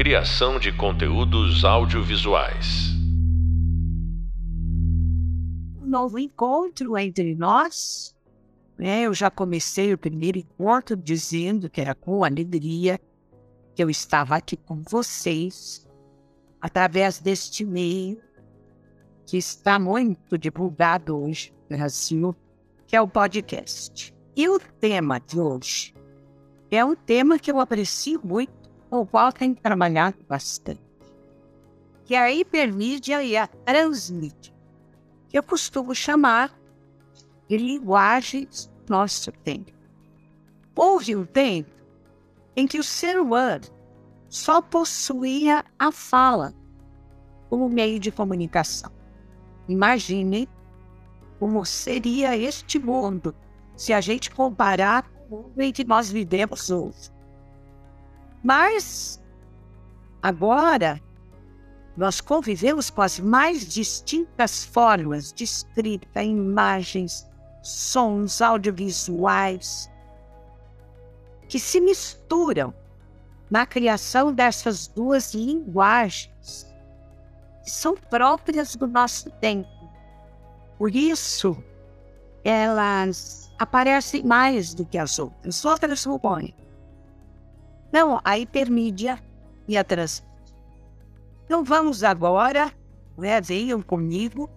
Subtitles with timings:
[0.00, 2.88] Criação de conteúdos audiovisuais.
[5.78, 8.16] Um novo encontro entre nós.
[8.78, 9.02] Né?
[9.02, 12.98] Eu já comecei o primeiro encontro dizendo que era com alegria
[13.74, 15.86] que eu estava aqui com vocês,
[16.62, 18.22] através deste meio
[19.26, 22.34] que está muito divulgado hoje no Brasil,
[22.86, 24.14] que é o podcast.
[24.34, 25.94] E o tema de hoje
[26.70, 28.59] é um tema que eu aprecio muito
[28.90, 30.80] o qual tenho trabalhado bastante,
[32.04, 34.52] que é a hipermídia e a transmídia,
[35.28, 36.52] que eu costumo chamar
[37.48, 39.72] de linguagens do nosso tempo.
[40.74, 41.70] Houve um tempo
[42.56, 43.64] em que o ser humano
[44.28, 46.54] só possuía a fala
[47.48, 48.90] como meio de comunicação.
[49.68, 50.48] Imaginem
[51.38, 53.34] como seria este mundo
[53.76, 57.10] se a gente comparar com o mundo em que nós vivemos hoje.
[58.42, 59.22] Mas
[60.22, 61.00] agora
[61.96, 67.28] nós convivemos com as mais distintas formas de escrita, imagens,
[67.62, 69.90] sons audiovisuais
[71.48, 72.72] que se misturam
[73.50, 76.66] na criação dessas duas linguagens
[77.62, 79.68] que são próprias do nosso tempo.
[80.78, 81.62] Por isso,
[82.42, 85.62] elas aparecem mais do que as outras.
[85.64, 86.54] Outras supõem
[87.92, 89.22] não, a hipermídia
[89.66, 90.30] e a transmídia.
[91.44, 92.72] Então vamos agora,
[93.18, 94.48] né, venham comigo,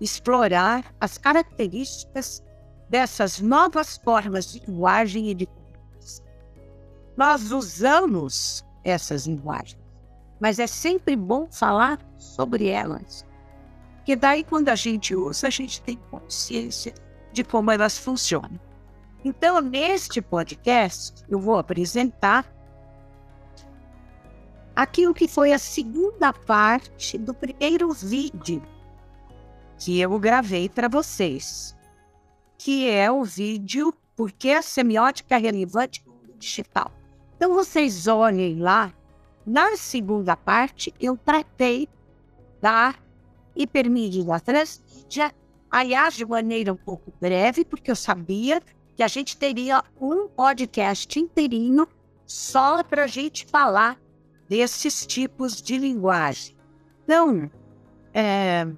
[0.00, 2.42] explorar as características
[2.88, 6.24] dessas novas formas de linguagem e de comunicação.
[7.16, 9.80] Nós usamos essas linguagens,
[10.40, 13.24] mas é sempre bom falar sobre elas,
[13.96, 16.92] porque daí quando a gente usa, a gente tem consciência
[17.32, 18.58] de como elas funcionam.
[19.24, 22.44] Então, neste podcast, eu vou apresentar
[24.74, 28.62] aquilo que foi a segunda parte do primeiro vídeo
[29.78, 31.76] que eu gravei para vocês,
[32.56, 36.92] que é o vídeo Por que a semiótica é relevante no digital.
[37.36, 38.92] Então vocês olhem lá,
[39.44, 41.88] na segunda parte eu tratei
[42.60, 42.94] da
[43.56, 45.34] hipermídia da transmídia,
[45.70, 48.62] aliás, de maneira um pouco breve, porque eu sabia
[48.94, 51.88] que a gente teria um podcast inteirinho
[52.24, 53.98] só para a gente falar
[54.52, 56.54] desses tipos de linguagem.
[57.04, 57.50] Então,
[58.12, 58.68] é,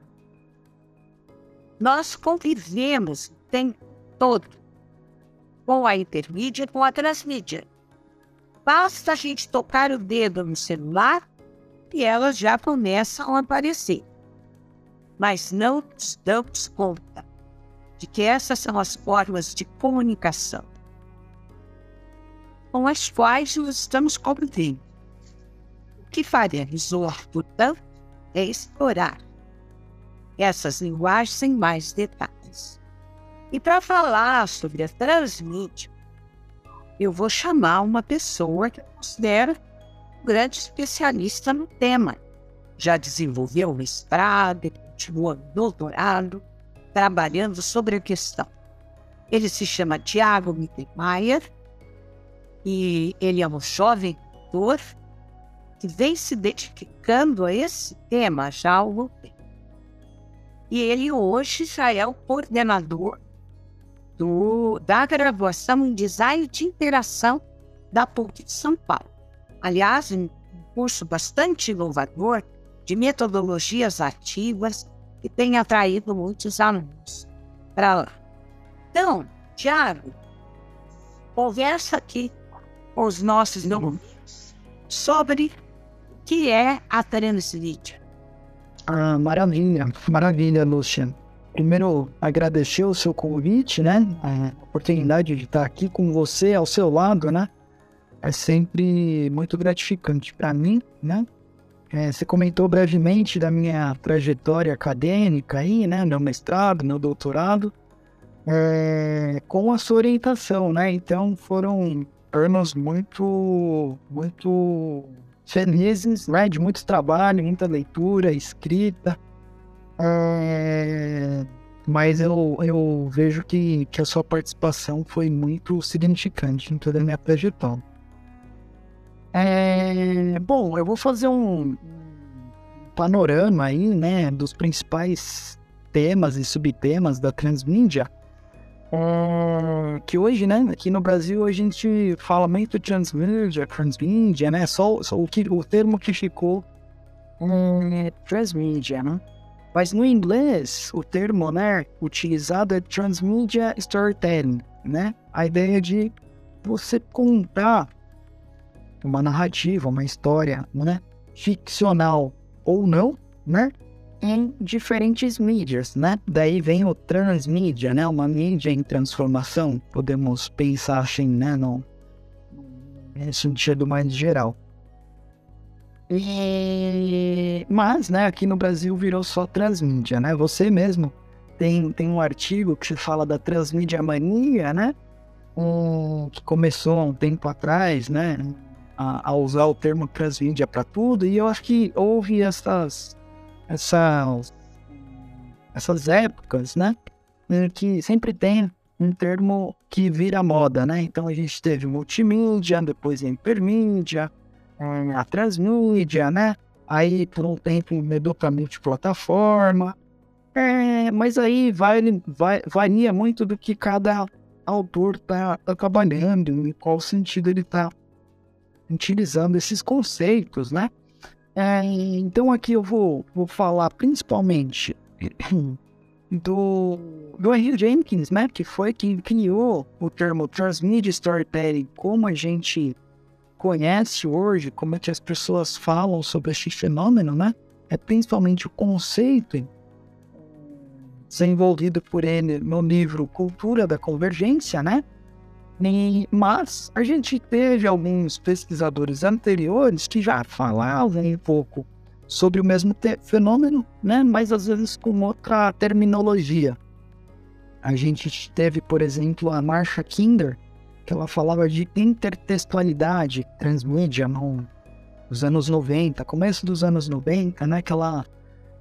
[1.81, 3.85] nós convivemos o tempo
[4.17, 4.47] todo
[5.67, 7.67] com a intermídia e com a transmídia.
[8.65, 11.29] Basta a gente tocar o dedo no celular
[11.93, 14.05] e elas já começam a aparecer.
[15.19, 17.27] Mas não nos damos conta
[17.99, 20.65] de que essas são as formas de comunicação
[22.71, 24.84] com as quais nós estamos convivendo
[26.15, 27.83] que faremos hoje, portanto,
[28.33, 29.19] é explorar
[30.39, 32.81] essas linguagens em mais detalhes.
[33.51, 35.91] E para falar sobre a transmídia,
[37.01, 39.57] eu vou chamar uma pessoa que eu considero
[40.23, 42.17] um grande especialista no tema.
[42.79, 46.41] Já desenvolveu o mestrado, continua no doutorado,
[46.93, 48.47] trabalhando sobre a questão.
[49.33, 51.43] Ele se chama Tiago Mittermeier
[52.65, 54.17] e ele é um jovem
[54.53, 54.79] doutor
[55.85, 59.45] que vem se dedicando a esse tema já há algum tempo.
[60.71, 63.21] E ele hoje já é o coordenador
[64.17, 67.39] do, da graduação em Design de Interação
[67.93, 69.11] da PUC de São Paulo.
[69.61, 70.27] Aliás, um
[70.75, 72.43] curso bastante inovador
[72.87, 74.91] de metodologias ativas
[75.21, 77.29] que tem atraído muitos alunos
[77.75, 78.13] para lá.
[78.91, 80.15] Então, Tiago,
[81.35, 82.33] conversa aqui
[82.95, 84.55] com os nossos alunos
[84.89, 85.53] sobre
[86.25, 88.01] que é a transmídia?
[88.87, 91.15] Ah, maravilha, maravilha, Lucian.
[91.53, 94.07] Primeiro, agradecer o seu convite, né?
[94.23, 97.49] A oportunidade de estar aqui com você ao seu lado, né?
[98.21, 101.25] É sempre muito gratificante para mim, né?
[101.93, 106.05] É, você comentou brevemente da minha trajetória acadêmica aí, né?
[106.05, 107.73] Meu mestrado, meu doutorado,
[108.47, 110.91] é, com a sua orientação, né?
[110.91, 115.05] Então foram anos muito, muito
[115.45, 116.49] felizes, né?
[116.49, 119.19] De muito trabalho, muita leitura, escrita.
[119.99, 121.45] É...
[121.87, 127.05] Mas eu, eu vejo que, que a sua participação foi muito significante em toda a
[127.05, 127.83] minha trajetória.
[129.33, 130.39] É...
[130.41, 131.77] Bom, eu vou fazer um
[132.95, 135.59] panorama aí, né, dos principais
[135.93, 138.09] temas e subtemas da transmídia.
[138.95, 145.03] É, que hoje, né, aqui no Brasil a gente fala muito transmídia, transmídia, né, só,
[145.03, 146.65] só o, que, o termo que ficou
[147.93, 149.21] é transmídia, né?
[149.75, 155.13] Mas no inglês, o termo, né, utilizado é transmedia storytelling, né?
[155.33, 156.13] A ideia de
[156.63, 157.89] você contar
[159.05, 161.01] uma narrativa, uma história, né,
[161.35, 162.33] ficcional
[162.65, 163.71] ou não, né,
[164.25, 166.19] em diferentes mídias, né?
[166.27, 168.09] Daí vem o transmídia, né?
[168.09, 169.79] Uma mídia em transformação.
[169.93, 171.55] Podemos pensar assim, né?
[171.57, 171.85] No,
[173.15, 174.57] no sentido mais geral.
[176.11, 177.67] E...
[177.69, 178.25] Mas, né?
[178.25, 180.35] Aqui no Brasil virou só transmídia, né?
[180.35, 181.13] Você mesmo
[181.59, 184.95] tem, tem um artigo que fala da transmídia mania, né?
[185.55, 188.39] Um, que começou há um tempo atrás, né?
[188.97, 191.27] A, a usar o termo transmídia para tudo.
[191.27, 193.15] E eu acho que houve essas
[193.75, 194.53] essas,
[195.75, 196.97] essas épocas, né?
[197.75, 201.03] Que sempre tem um termo que vira moda, né?
[201.03, 204.31] Então a gente teve multimídia, depois hipermídia,
[205.15, 206.57] a transmídia, né?
[206.87, 209.97] Aí por um tempo mudou para multiplataforma.
[210.55, 214.25] É, mas aí vai, vai, varia muito do que cada
[214.65, 217.91] autor tá, tá trabalhando, em qual sentido ele tá
[218.89, 220.91] utilizando esses conceitos, né?
[221.57, 224.97] É, então aqui eu vou, vou falar principalmente
[226.31, 226.99] do,
[227.39, 232.97] do Henry Jenkins, né, que foi quem criou o termo Transmedia Storytelling, como a gente
[233.57, 237.55] conhece hoje, como é que as pessoas falam sobre este fenômeno, né?
[237.89, 239.67] É principalmente o conceito
[241.29, 245.03] desenvolvido por ele no livro Cultura da Convergência, né?
[245.83, 251.85] E, mas a gente teve alguns pesquisadores anteriores que já falavam um pouco
[252.27, 254.23] sobre o mesmo fenômeno, né?
[254.23, 256.77] mas às vezes com outra terminologia.
[257.83, 260.57] A gente teve, por exemplo, a Marsha Kinder,
[261.05, 267.83] que ela falava de intertextualidade transmídia nos anos 90, começo dos anos 90, né?
[267.83, 268.25] Que ela,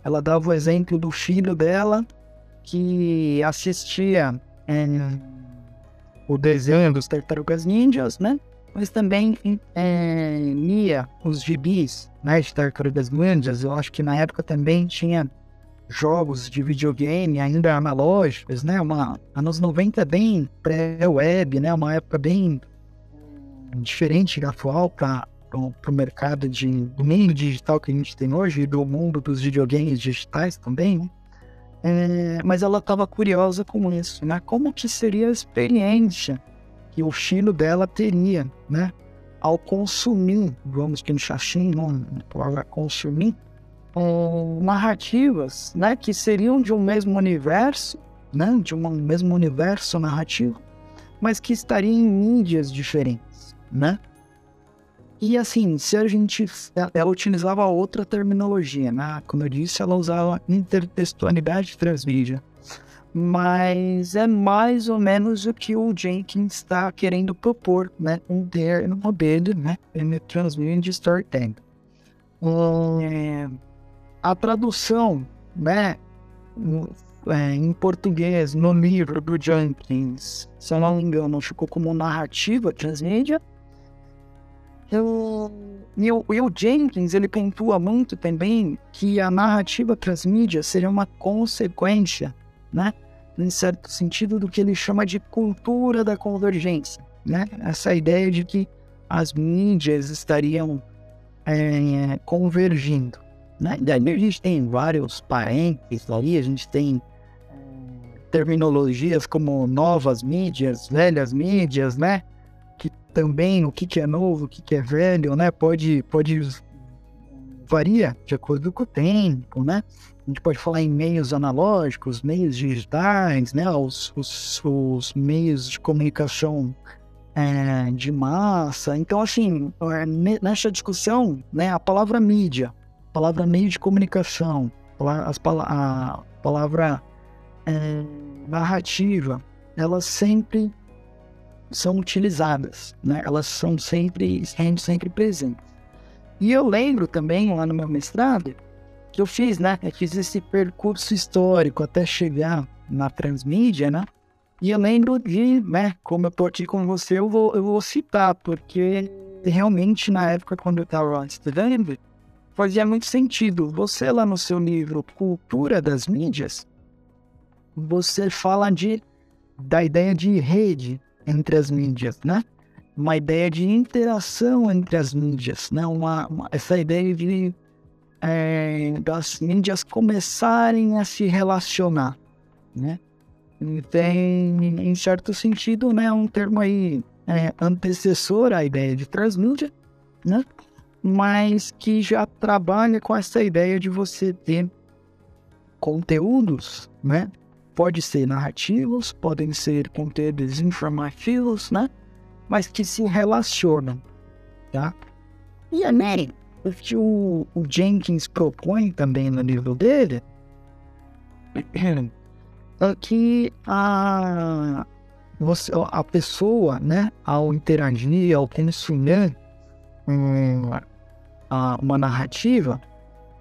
[0.06, 2.06] ela dava o exemplo do filho dela
[2.63, 4.86] que assistia é,
[6.27, 8.39] o desenho dos Tartarugas Ninjas, né?
[8.73, 9.37] Mas também
[9.75, 13.63] é, lia os gibis né, de Tartarugas Ninjas.
[13.63, 15.29] Eu acho que na época também tinha
[15.87, 18.81] jogos de videogame ainda analógicos, né?
[18.81, 21.73] Uma, anos 90 bem pré-web, né?
[21.73, 22.59] Uma época bem
[23.77, 25.27] diferente da atual para
[25.87, 29.41] o mercado de, do mundo digital que a gente tem hoje e do mundo dos
[29.41, 31.09] videogames digitais também, né?
[31.83, 34.39] É, mas ela estava curiosa com isso, né?
[34.45, 36.41] Como que seria a experiência
[36.91, 38.91] que o filho dela teria, né?
[39.41, 41.19] Ao consumir, vamos que no
[41.75, 43.35] não, para consumir
[43.95, 45.95] é, narrativas, né?
[45.97, 48.00] Que seriam de um mesmo universo,
[48.33, 48.57] né?
[48.63, 50.62] De um mesmo universo narrativo,
[51.19, 54.00] mas que estariam em mídias diferentes, né?
[55.25, 56.45] E assim, se a gente.
[56.93, 59.23] Ela utilizava outra terminologia, né?
[59.25, 62.43] Como eu disse, ela usava intertextualidade transmídia.
[63.13, 68.19] Mas é mais ou menos o que o Jenkins está querendo propor, né?
[68.29, 69.77] Um termo dele, né?
[70.27, 71.55] Transmedia Storytelling.
[73.01, 73.49] É,
[74.21, 75.25] a tradução,
[75.55, 75.95] né?
[77.27, 82.73] É, em português, no livro do Jenkins, se eu não me engano, ficou como narrativa
[82.73, 83.41] transmídia
[84.94, 92.33] eu, e o Jenkins, ele pontua muito também que a narrativa transmídia seria uma consequência,
[92.71, 92.94] né?
[93.38, 97.45] Em certo sentido, do que ele chama de cultura da convergência, né?
[97.62, 98.68] Essa ideia de que
[99.09, 100.81] as mídias estariam
[101.45, 103.19] é, convergindo,
[103.59, 103.78] né?
[103.80, 107.02] Daí a gente tem vários parênteses ali, a gente tem
[107.50, 112.23] é, terminologias como novas mídias, velhas mídias, né?
[113.13, 115.51] Também o que, que é novo, o que, que é velho, né?
[115.51, 116.41] Pode, pode
[117.65, 119.83] varia de acordo com o tempo, né?
[120.25, 123.69] A gente pode falar em meios analógicos, meios digitais, né?
[123.69, 126.73] Os, os, os meios de comunicação
[127.35, 128.97] é, de massa.
[128.97, 130.05] Então, assim, é,
[130.41, 131.69] nessa discussão, né?
[131.69, 132.73] A palavra mídia,
[133.09, 134.71] a palavra meio de comunicação,
[135.27, 137.01] as, a palavra
[137.65, 138.03] é,
[138.47, 139.41] narrativa,
[139.75, 140.71] ela sempre
[141.73, 143.21] são utilizadas, né?
[143.25, 145.63] Elas são sempre, estão sempre presentes.
[146.39, 148.56] E eu lembro também, lá no meu mestrado,
[149.11, 149.77] que eu fiz, né?
[149.81, 154.03] Eu fiz esse percurso histórico até chegar na transmídia, né?
[154.61, 155.95] E eu lembro de, né?
[156.03, 159.11] Como eu tô aqui com você, eu vou, eu vou citar, porque
[159.44, 161.97] realmente na época quando eu estava estudando,
[162.53, 163.69] fazia muito sentido.
[163.69, 166.68] Você lá no seu livro Cultura das Mídias,
[167.75, 169.01] você fala de
[169.61, 172.44] da ideia de rede entre as mídias, né?
[172.95, 175.85] Uma ideia de interação entre as mídias, né?
[175.85, 177.53] Uma, uma essa ideia de
[178.21, 182.18] é, das mídias começarem a se relacionar,
[182.75, 182.99] né?
[183.89, 189.71] Tem, em certo sentido, né, um termo aí é, antecessor à ideia de transmídia,
[190.25, 190.44] né?
[191.01, 194.69] Mas que já trabalha com essa ideia de você ter
[195.80, 197.30] conteúdos, né?
[197.75, 201.89] Pode ser narrativos, podem ser conteúdos informativos, né?
[202.47, 204.01] Mas que se relacionam,
[204.71, 204.94] tá?
[205.71, 206.31] E a Mary,
[206.63, 210.21] o que o, o Jenkins propõe também no livro dele
[211.56, 214.85] é que a,
[215.39, 219.35] você, a pessoa, né, ao interagir, ao consumir
[220.07, 220.69] hum,
[221.81, 222.81] uma narrativa,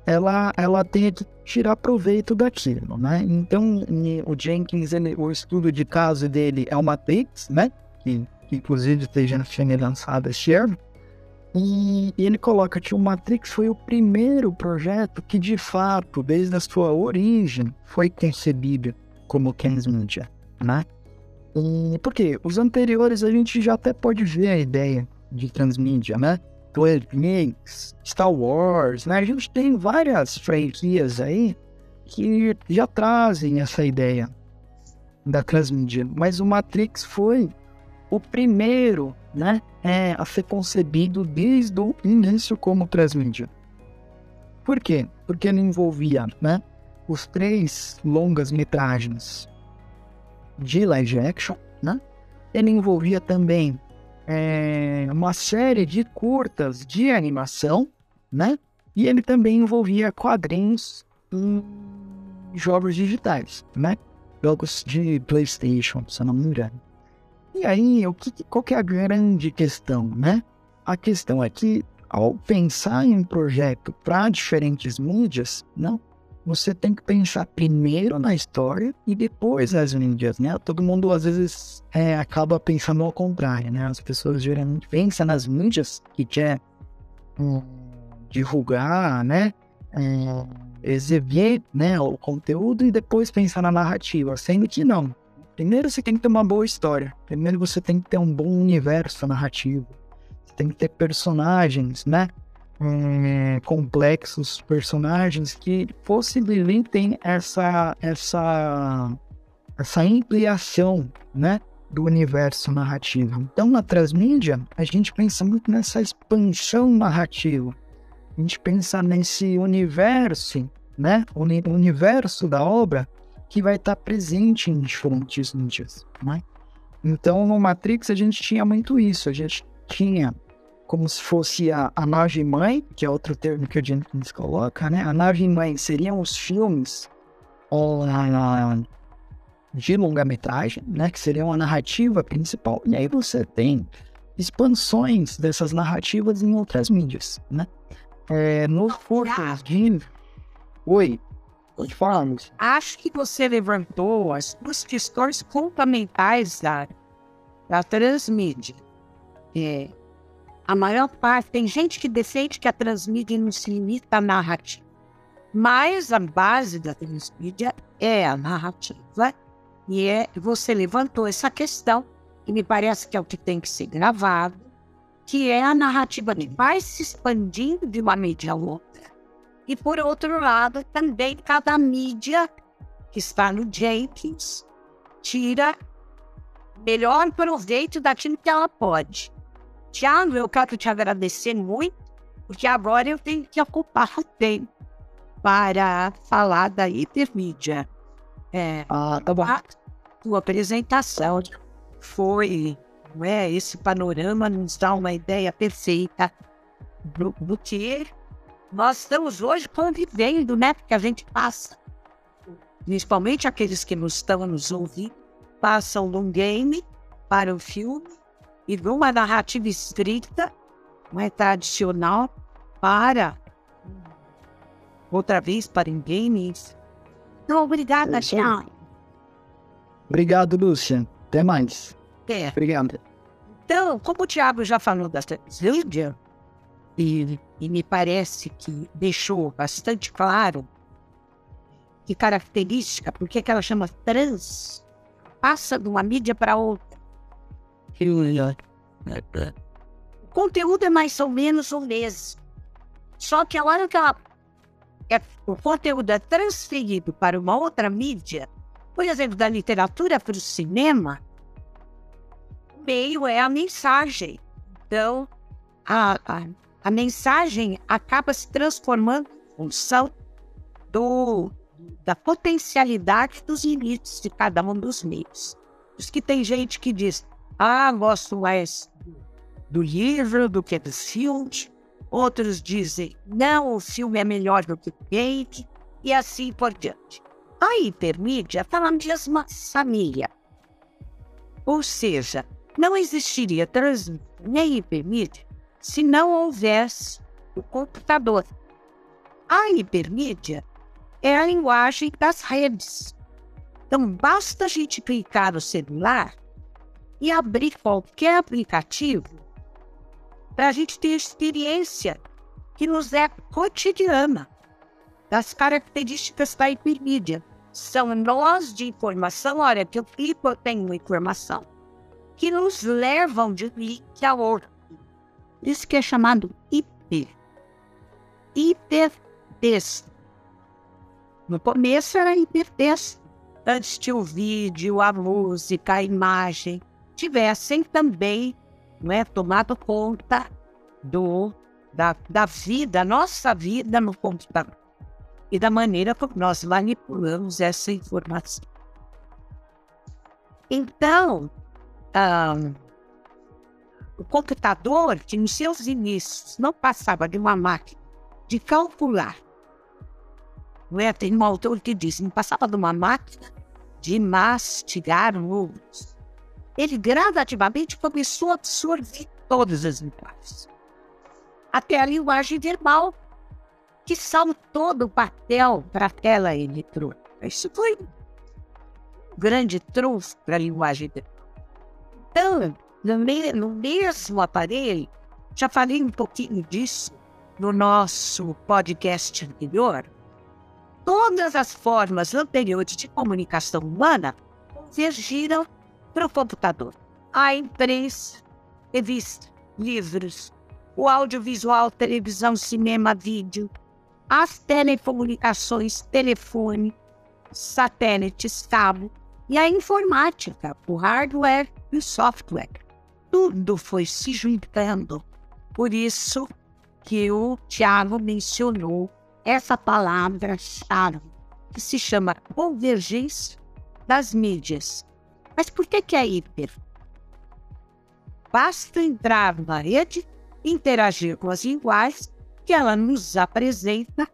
[0.07, 3.25] ela, ela tem que tirar proveito daquilo, né?
[3.29, 3.85] Então,
[4.27, 7.71] o Jenkins, ele, o estudo de caso dele é o Matrix, né?
[8.03, 10.77] Que, que inclusive esteja sendo lançado este ano.
[11.55, 16.57] E, e, ele coloca que o Matrix foi o primeiro projeto que, de fato, desde
[16.57, 18.95] a sua origem, foi concebido
[19.27, 20.31] como transmídia,
[20.63, 20.85] né?
[21.55, 26.39] E, porque os anteriores a gente já até pode ver a ideia de transmídia, né?
[26.73, 29.19] Twin Peaks, Star Wars, né?
[29.19, 31.57] A gente tem várias franquias aí
[32.05, 34.29] que já trazem essa ideia
[35.25, 37.49] da transmídia, mas o Matrix foi
[38.11, 43.49] o primeiro, né, é, a ser concebido desde o início como transmídia.
[44.65, 45.09] Por quê?
[45.27, 46.63] Porque ele envolvia, né,
[47.09, 49.49] os três longas metragens
[50.59, 52.01] de live action, né?
[52.53, 53.81] Ele envolvia também
[54.35, 57.89] é, uma série de curtas de animação,
[58.31, 58.59] né?
[58.97, 63.97] E ele também envolvia quadrinhos e jogos digitais, né?
[64.43, 66.81] Jogos de PlayStation, se não me engano.
[67.55, 70.43] E aí, o que, qual que é a grande questão, né?
[70.85, 76.01] A questão é que, ao pensar em um projeto para diferentes mídias, não,
[76.45, 80.57] você tem que pensar primeiro na história e depois nas mídias, né?
[80.59, 83.87] Todo mundo às vezes é, acaba pensando ao contrário, né?
[83.87, 86.61] As pessoas geralmente pensam nas mídias que quer
[87.39, 87.63] hum,
[88.29, 89.55] divulgar, né?
[89.93, 95.15] É, exibir né, o conteúdo e depois pensar na narrativa, sendo que não.
[95.55, 97.15] Primeiro você tem que ter uma boa história.
[97.27, 99.87] Primeiro você tem que ter um bom universo narrativo.
[100.45, 102.29] Você tem que ter personagens, né?
[102.85, 109.17] É, complexos personagens que possibilitem essa, essa,
[109.79, 111.61] essa ampliação né,
[111.91, 113.41] do universo narrativo.
[113.41, 117.75] Então, na transmídia, a gente pensa muito nessa expansão narrativa.
[118.37, 123.07] A gente pensa nesse universo, né, o universo da obra
[123.49, 126.07] que vai estar presente em diferentes mídias.
[126.23, 126.43] Né?
[127.05, 129.29] Então, no Matrix, a gente tinha muito isso.
[129.29, 130.35] A gente tinha
[130.93, 134.91] como se fosse a, a nave mãe, que é outro termo que o Jenkins coloca,
[134.91, 135.03] né?
[135.03, 137.09] A nave mãe seriam os filmes
[139.73, 141.11] de longa-metragem, né?
[141.11, 142.83] Que seriam a narrativa principal.
[142.85, 143.89] E aí você tem
[144.37, 147.67] expansões dessas narrativas em outras mídias, né?
[148.29, 149.99] É, no curtas de...
[150.85, 151.19] Oi,
[151.75, 152.53] pode falar, Lúcia.
[152.59, 156.87] Acho que você levantou as duas questões fundamentais da,
[157.67, 158.75] da transmídia.
[159.57, 159.89] É,
[160.67, 164.87] a maior parte, tem gente que defende que a transmídia não se limita à narrativa.
[165.53, 169.35] Mas a base da transmídia é a narrativa.
[169.89, 172.05] E é, você levantou essa questão,
[172.45, 174.59] que me parece que é o que tem que ser gravado,
[175.27, 179.13] que é a narrativa que vai se expandindo de uma mídia a outra.
[179.67, 182.49] E por outro lado, também cada mídia
[183.11, 184.65] que está no Jenkins
[185.21, 185.77] tira
[186.85, 189.33] melhor proveito daquilo que ela pode.
[189.93, 191.95] Tiago, eu quero te agradecer muito,
[192.47, 194.67] porque agora eu tenho que ocupar o tempo
[195.43, 197.89] para falar da hipermídia.
[198.53, 199.43] É, ah, tá bom.
[199.43, 199.63] A
[200.23, 201.41] tua apresentação
[202.01, 202.77] foi,
[203.15, 206.33] não é, esse panorama nos dá uma ideia perfeita
[207.05, 208.07] do, do que
[208.73, 210.73] nós estamos hoje convivendo, né?
[210.73, 211.77] Porque a gente passa,
[212.85, 215.15] principalmente aqueles que nos estão nos ouvindo,
[215.61, 216.83] passam de um game
[217.29, 218.22] para o filme
[218.67, 220.53] e de uma narrativa estrita,
[221.17, 222.35] é tradicional,
[222.81, 223.39] para
[225.11, 226.77] outra vez para games.
[227.45, 228.67] Então, obrigada, Sean.
[230.09, 231.07] Obrigado, Lúcia.
[231.29, 231.97] Até mais.
[232.29, 232.49] É.
[232.49, 232.99] Obrigado.
[233.65, 236.17] Então, como o Thiago já falou da Zildia,
[236.97, 240.67] e, e me parece que deixou bastante claro
[242.05, 244.85] que característica, por que ela chama trans,
[245.41, 246.92] passa de uma mídia para outra.
[250.25, 252.41] O conteúdo é mais ou menos o mesmo.
[253.19, 254.17] Só que a hora que ela,
[255.09, 258.49] é, o conteúdo é transferido para uma outra mídia,
[258.95, 261.21] por exemplo, da literatura para o cinema,
[262.77, 264.39] o meio é a mensagem.
[264.87, 265.29] Então,
[265.87, 266.47] a, a,
[266.85, 270.11] a mensagem acaba se transformando em função
[270.91, 271.51] do,
[272.05, 275.57] da potencialidade dos limites de cada um dos meios.
[275.99, 277.27] Isso que tem gente que diz,
[277.59, 278.91] ah, gosto mais
[279.71, 281.71] do livro do que dos filmes.
[282.11, 285.69] Outros dizem, não, o filme é melhor do que o game,
[286.05, 287.23] e assim por diante.
[287.61, 290.29] A hipermídia está na mesma família.
[291.65, 292.45] Ou seja,
[292.77, 295.47] não existiria transmissão nem hipermídia
[295.81, 297.21] se não houvesse
[297.55, 298.45] o computador.
[299.49, 300.65] A hipermídia
[301.23, 303.15] é a linguagem das redes.
[303.87, 306.35] Então, basta a gente clicar no celular
[307.23, 309.23] e abrir qualquer aplicativo
[310.57, 312.21] para a gente ter experiência
[312.75, 314.49] que nos é cotidiana
[315.31, 317.41] das características da hipermídia.
[317.73, 321.65] São nós de informação, olha, que eu clico, eu tenho informação,
[322.37, 324.69] que nos levam de um link a outro.
[325.63, 327.29] Isso que é chamado hiper.
[328.55, 330.11] Hipertexto.
[331.49, 333.23] No começo era hipertexto.
[333.65, 336.83] Antes tinha o vídeo, a música, a imagem.
[337.23, 338.53] Tivessem também
[339.01, 340.51] né, tomado conta
[341.05, 341.55] do,
[341.95, 344.77] da, da vida, nossa vida no computador.
[345.49, 348.65] E da maneira como nós manipulamos essa informação.
[350.69, 351.49] Então,
[352.17, 352.75] um,
[354.19, 358.03] o computador, que nos seus inícios não passava de uma máquina
[358.49, 359.37] de calcular,
[360.99, 361.13] é?
[361.13, 363.47] tem um autor que diz, não passava de uma máquina
[364.01, 366.12] de mastigar números.
[366.77, 370.69] Ele gradativamente começou a absorver todas as linguagens.
[371.73, 373.15] Até a linguagem verbal,
[374.05, 377.21] que saltou do papel para a tela eletrônica.
[377.43, 378.07] Isso foi um
[379.39, 381.33] grande trunfo para a linguagem verbal.
[382.31, 385.09] Então, no, me no mesmo aparelho,
[385.55, 387.13] já falei um pouquinho disso
[387.59, 390.05] no nosso podcast anterior,
[391.05, 394.35] todas as formas anteriores de comunicação humana
[394.75, 395.67] convergiram
[396.13, 396.95] para o computador.
[397.33, 398.39] A imprensa,
[398.93, 399.49] revista,
[399.79, 400.53] livros,
[400.97, 403.71] o audiovisual, televisão, cinema, vídeo,
[404.29, 406.95] as telecomunicações, telefone,
[407.51, 409.11] satélites, cabo
[409.49, 412.83] e a informática, o hardware e o software
[413.33, 415.25] tudo foi se juntando.
[415.73, 416.47] Por isso
[417.03, 419.11] que o Tiago mencionou
[419.43, 421.19] essa palavra-chave,
[421.73, 423.59] que se chama convergência
[424.07, 425.07] das mídias.
[425.57, 426.71] Mas por que, que é hiper?
[428.53, 430.27] Basta entrar na rede,
[430.65, 432.33] interagir com as linguagens,
[432.65, 434.29] que ela nos apresenta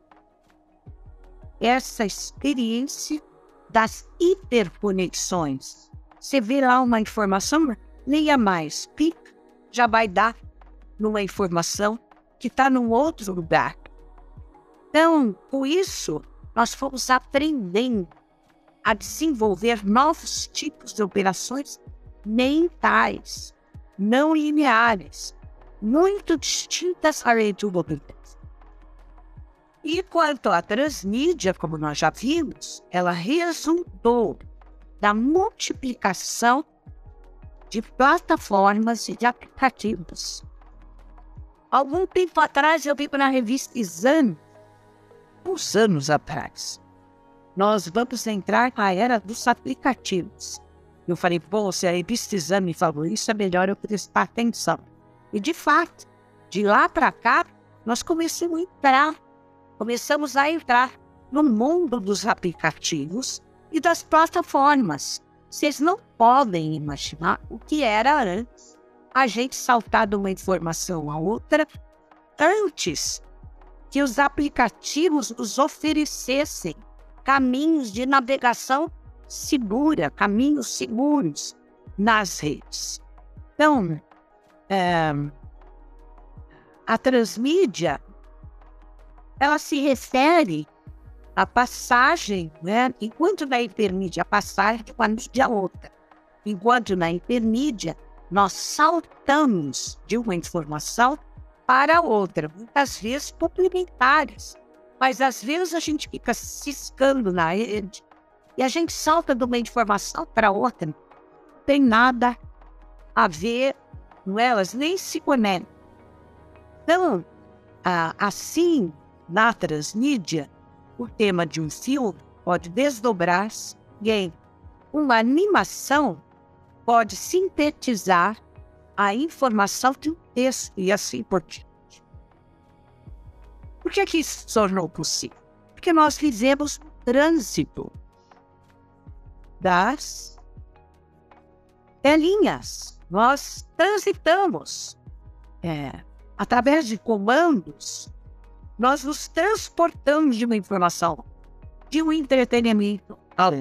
[1.61, 3.23] essa experiência
[3.71, 5.91] das hiperconexões.
[6.19, 7.77] Você vê lá uma informação,
[8.07, 8.89] leia mais.
[8.97, 9.35] Clica,
[9.71, 10.37] já vai dar
[10.99, 11.99] numa informação
[12.39, 13.77] que está num outro lugar.
[14.89, 16.21] Então, com isso,
[16.55, 18.09] nós fomos aprendendo
[18.89, 21.79] a desenvolver novos tipos de operações
[22.25, 23.55] mentais,
[23.99, 25.35] não lineares,
[25.83, 27.71] muito distintas à lei do.
[29.85, 34.39] E quanto à transmídia, como nós já vimos, ela resultou
[34.99, 36.65] da multiplicação
[37.69, 40.43] de plataformas e de aplicativos.
[41.71, 44.39] Algum tempo atrás eu vi na revista Exame,
[45.45, 46.81] uns anos atrás,
[47.59, 50.61] nós vamos entrar na era dos aplicativos.
[51.09, 54.79] Eu falei, bom, se a revista Exame falou isso, é melhor eu prestar atenção.
[55.33, 56.07] E de fato,
[56.49, 57.45] de lá para cá,
[57.85, 59.15] nós começamos a entrar,
[59.77, 60.93] começamos a entrar
[61.33, 63.43] no mundo dos aplicativos
[63.73, 65.21] e das plataformas.
[65.51, 68.79] Vocês não podem imaginar o que era antes
[69.13, 71.67] a gente saltar de uma informação a outra
[72.39, 73.21] antes
[73.91, 76.77] que os aplicativos nos oferecessem
[77.29, 78.91] caminhos de navegação
[79.29, 81.55] segura, caminhos seguros
[81.99, 83.03] nas redes.
[83.53, 84.01] Então,
[84.71, 85.13] é,
[86.87, 88.01] a transmídia
[89.39, 90.67] ela se refere
[91.37, 92.95] a passagem, né?
[92.99, 95.93] enquanto na hipermídia a passagem de uma mídia a outra,
[96.47, 97.95] enquanto na hipermídia
[98.31, 101.19] nós saltamos de uma informação
[101.67, 104.57] para outra, muitas vezes complementares,
[105.01, 108.03] mas às vezes a gente fica ciscando na rede
[108.57, 110.87] E a gente salta de uma informação para outra.
[110.89, 110.95] Não
[111.65, 112.37] tem nada
[113.15, 113.77] a ver
[114.25, 115.73] com elas, nem se conectam.
[116.83, 117.25] Então,
[118.19, 118.93] assim,
[119.29, 120.51] na transmídia,
[120.99, 124.33] o tema de um filme pode desdobrar-se em
[124.93, 126.21] uma animação
[126.89, 128.43] pode sintetizar
[128.97, 131.68] a informação de um texto e assim por diante.
[133.89, 135.39] Por que, que isso se tornou possível?
[135.73, 137.91] Porque nós fizemos trânsito
[139.59, 140.39] das
[142.03, 143.01] telinhas.
[143.09, 144.99] Nós transitamos
[145.63, 146.05] é,
[146.37, 148.13] através de comandos,
[148.79, 151.25] nós nos transportamos de uma informação,
[151.89, 153.53] de um entretenimento ao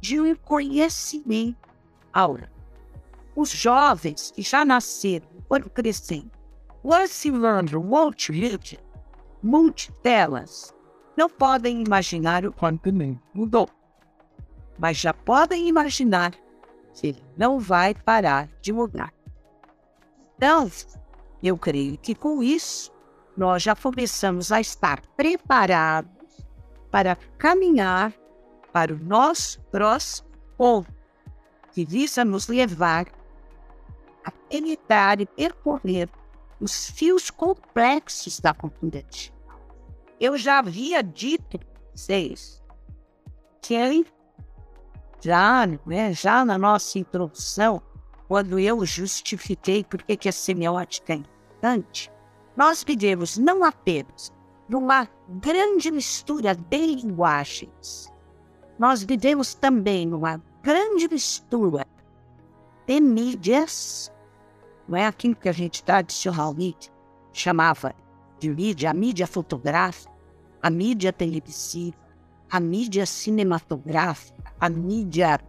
[0.00, 1.68] de um conhecimento
[2.10, 2.50] aula.
[3.36, 6.30] Os jovens que já nasceram, quando crescem,
[6.82, 8.80] lançando multimídia,
[9.42, 10.74] multitelas,
[11.16, 12.90] não podem imaginar o quanto
[13.34, 13.68] mudou.
[14.78, 16.32] Mas já podem imaginar
[16.94, 19.12] que ele não vai parar de mudar.
[20.36, 20.70] Então,
[21.42, 22.92] eu creio que com isso,
[23.36, 26.10] nós já começamos a estar preparados
[26.90, 28.12] para caminhar
[28.72, 31.00] para o nosso próximo ponto
[31.72, 33.06] que visa nos levar
[34.24, 36.08] a penetrar e percorrer
[36.60, 39.04] os fios complexos da cultura.
[40.20, 42.62] Eu já havia dito para vocês
[43.62, 43.74] que
[45.20, 47.82] já, né, já na nossa introdução,
[48.28, 52.10] quando eu justifiquei por que a semiótica é importante,
[52.56, 54.32] nós vivemos não apenas
[54.68, 58.12] numa grande mistura de linguagens,
[58.78, 61.86] nós vivemos também numa grande mistura
[62.86, 64.12] de mídias,
[64.90, 66.90] não é aquilo que a gente tradicionalmente
[67.32, 67.94] chamava
[68.40, 70.12] de mídia, a mídia fotográfica,
[70.60, 71.96] a mídia televisiva,
[72.50, 75.40] a mídia cinematográfica, a mídia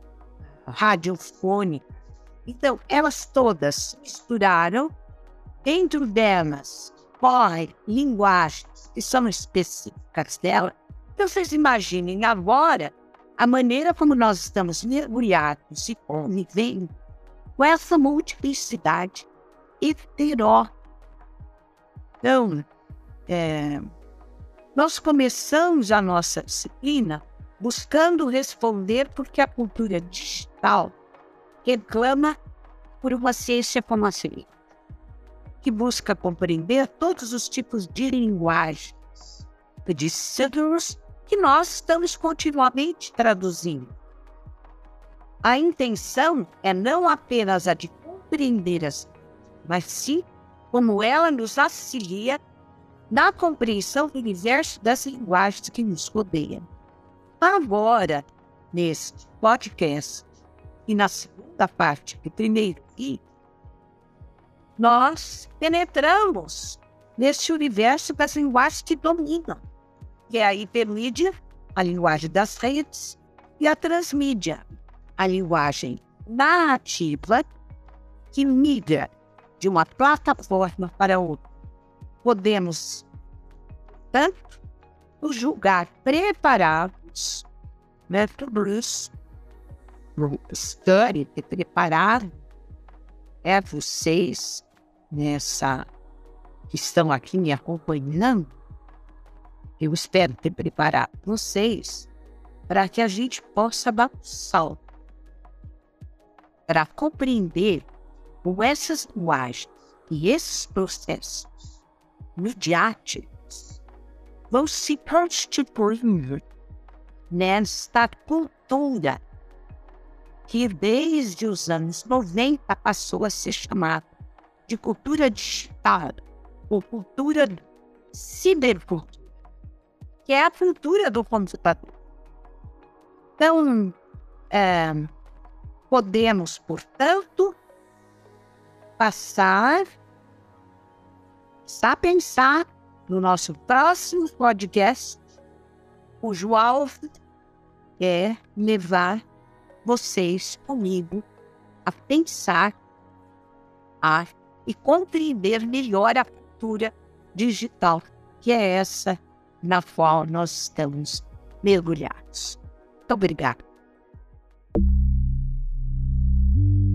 [0.67, 1.87] radiofônica.
[2.45, 4.91] Então, elas todas misturaram,
[5.63, 10.75] dentro delas correm linguagens que são específicas dela.
[11.15, 12.93] Então, vocês imaginem agora
[13.35, 16.89] a maneira como nós estamos mergulhados e convivendo
[17.57, 19.30] com essa multiplicidade
[19.81, 20.67] heteró.
[22.17, 22.63] Então,
[23.27, 23.81] é,
[24.75, 27.23] nós começamos a nossa disciplina
[27.59, 30.91] buscando responder porque a cultura digital
[31.65, 32.37] reclama
[33.01, 34.47] por uma ciência como a ciência,
[35.61, 38.95] que busca compreender todos os tipos de linguagens,
[39.87, 43.95] de signos que nós estamos continuamente traduzindo.
[45.43, 49.09] A intenção é não apenas a de compreender as,
[49.71, 50.21] mas sim
[50.69, 52.41] como ela nos auxilia
[53.09, 56.67] na compreensão do universo das linguagens que nos rodeiam.
[57.39, 58.25] Agora,
[58.73, 60.25] neste podcast
[60.89, 63.17] e na segunda parte do primeiro guia,
[64.77, 66.77] nós penetramos
[67.17, 69.57] nesse universo das linguagens que dominam
[70.29, 71.33] que é a hipermídia,
[71.73, 73.17] a linguagem das redes,
[73.57, 74.67] e a transmídia,
[75.17, 77.41] a linguagem narrativa
[78.33, 79.09] que migra
[79.61, 81.47] de uma plataforma para outra.
[82.23, 83.05] Podemos,
[84.11, 84.59] tanto,
[85.21, 87.45] nos julgar preparados,
[88.09, 89.11] né, tudo isso,
[90.51, 92.27] história de preparar
[93.43, 94.65] é vocês
[95.11, 95.85] nessa
[96.67, 98.47] que estão aqui me acompanhando
[99.79, 102.09] eu espero ter preparado vocês
[102.67, 104.91] para que a gente possa dar um salto
[106.65, 107.85] para compreender
[108.43, 109.69] como essas linguagens
[110.09, 111.47] e esses processos
[112.35, 113.81] midiáticos
[114.49, 116.43] vão se constituir
[117.29, 119.21] nesta cultura
[120.47, 124.05] que desde os anos 90 passou a ser chamada
[124.67, 126.11] de cultura digital
[126.69, 127.47] ou cultura
[128.11, 129.21] cibercultura
[130.23, 131.93] que é a cultura do computador.
[133.35, 133.93] Então,
[134.49, 134.93] é,
[135.89, 137.55] podemos, portanto,
[139.01, 139.83] passar
[141.81, 142.67] a pensar
[143.09, 145.19] no nosso próximo podcast,
[146.19, 147.09] cujo alvo
[147.99, 149.19] é levar
[149.83, 151.23] vocês comigo
[151.83, 152.79] a pensar
[153.99, 154.27] a,
[154.67, 156.93] e compreender melhor a cultura
[157.33, 158.03] digital,
[158.39, 159.17] que é essa
[159.63, 161.23] na qual nós estamos
[161.63, 162.59] mergulhados.
[162.97, 163.70] Muito obrigado.